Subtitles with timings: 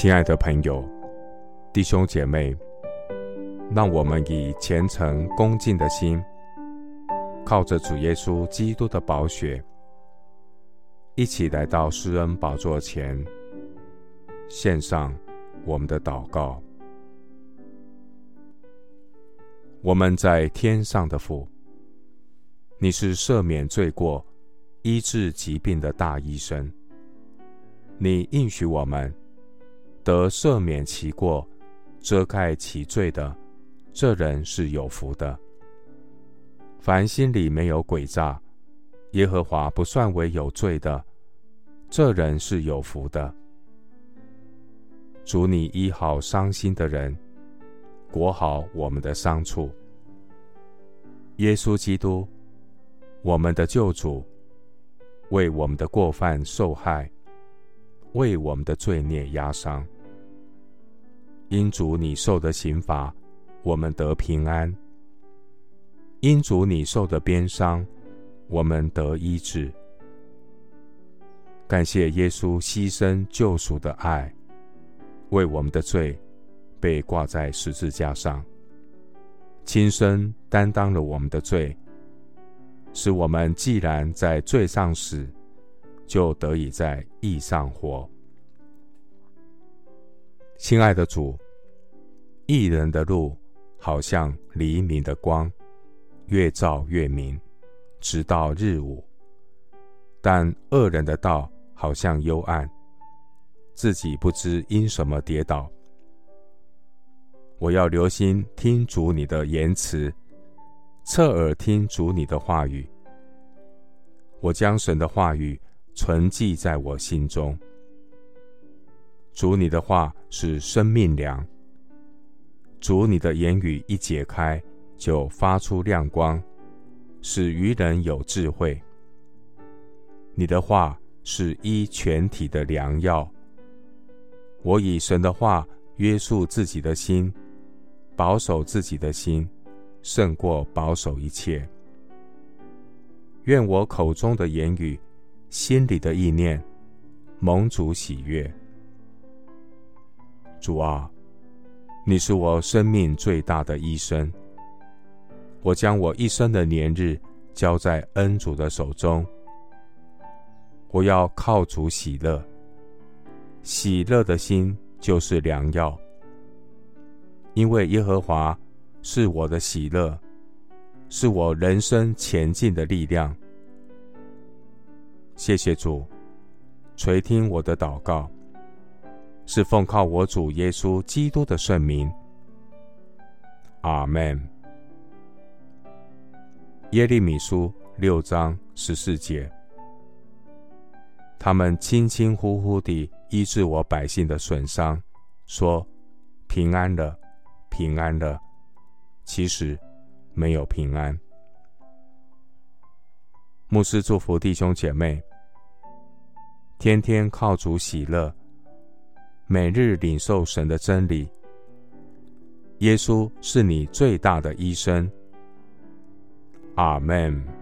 [0.00, 0.88] 亲爱的朋友、
[1.72, 2.56] 弟兄姐妹，
[3.74, 6.22] 让我们以虔诚恭敬的心，
[7.44, 9.60] 靠着主耶稣基督的宝血，
[11.16, 13.20] 一起来到施恩宝座前，
[14.48, 15.12] 献上
[15.64, 16.62] 我们的祷告。
[19.82, 21.44] 我们在天上的父，
[22.78, 24.24] 你是赦免罪过、
[24.82, 26.72] 医治疾病的大医生，
[27.98, 29.12] 你应许我们。
[30.08, 31.46] 得赦免其过、
[32.00, 33.36] 遮盖其罪的，
[33.92, 35.38] 这人是有福的。
[36.78, 38.40] 凡心里没有诡诈，
[39.10, 41.04] 耶和华不算为有罪的，
[41.90, 43.34] 这人是有福的。
[45.26, 47.14] 主，你医好伤心的人，
[48.10, 49.70] 裹好我们的伤处。
[51.36, 52.26] 耶稣基督，
[53.20, 54.24] 我们的救主，
[55.28, 57.10] 为我们的过犯受害，
[58.14, 59.86] 为我们的罪孽压伤。
[61.48, 63.14] 因主你受的刑罚，
[63.62, 64.70] 我们得平安；
[66.20, 67.86] 因主你受的鞭伤，
[68.48, 69.72] 我们得医治。
[71.66, 74.30] 感谢耶稣牺牲救赎的爱，
[75.30, 76.18] 为我们的罪
[76.78, 78.44] 被挂在十字架上，
[79.64, 81.74] 亲身担当了我们的罪，
[82.92, 85.26] 使我们既然在罪上死，
[86.06, 88.06] 就得以在义上活。
[90.58, 91.38] 亲爱的主，
[92.46, 93.34] 义人的路
[93.78, 95.50] 好像黎明的光，
[96.26, 97.40] 越照越明，
[98.00, 99.00] 直到日午；
[100.20, 102.68] 但恶人的道好像幽暗，
[103.72, 105.70] 自己不知因什么跌倒。
[107.60, 110.12] 我要留心听主你的言辞，
[111.04, 112.86] 侧耳听主你的话语。
[114.40, 115.58] 我将神的话语
[115.94, 117.56] 存记在我心中。
[119.38, 121.46] 主你的话是生命粮，
[122.80, 124.60] 主你的言语一解开，
[124.96, 126.42] 就发出亮光，
[127.22, 128.76] 使愚人有智慧。
[130.34, 133.30] 你的话是医全体的良药。
[134.64, 135.64] 我以神的话
[135.98, 137.32] 约束自己的心，
[138.16, 139.48] 保守自己的心，
[140.02, 141.64] 胜过保守一切。
[143.44, 144.98] 愿我口中的言语，
[145.48, 146.60] 心里的意念，
[147.38, 148.52] 蒙主喜悦。
[150.60, 151.10] 主啊，
[152.04, 154.30] 你是我生命最大的医生。
[155.62, 157.18] 我将我一生的年日
[157.52, 159.24] 交在恩主的手中。
[160.90, 162.42] 我要靠主喜乐，
[163.62, 165.98] 喜乐的心就是良药。
[167.54, 168.58] 因为耶和华
[169.02, 170.18] 是我的喜乐，
[171.08, 173.34] 是我人生前进的力量。
[175.36, 176.06] 谢谢主，
[176.96, 178.30] 垂听我的祷告。
[179.48, 182.12] 是奉靠我主耶稣基督的圣名，
[183.80, 184.38] 阿门。
[186.90, 189.50] 耶利米书六章十四节，
[191.38, 195.02] 他们轻轻忽忽地医治我百姓的损伤，
[195.46, 195.84] 说
[196.46, 197.18] 平安了，
[197.70, 198.38] 平安了，
[199.24, 199.78] 其实
[200.34, 201.18] 没有平安。
[203.68, 205.22] 牧师祝福弟兄姐妹，
[206.78, 208.30] 天天靠主喜乐。
[209.50, 211.26] 每日领受神的真理，
[212.80, 215.10] 耶稣是你最大的医生。
[216.74, 217.57] 阿门。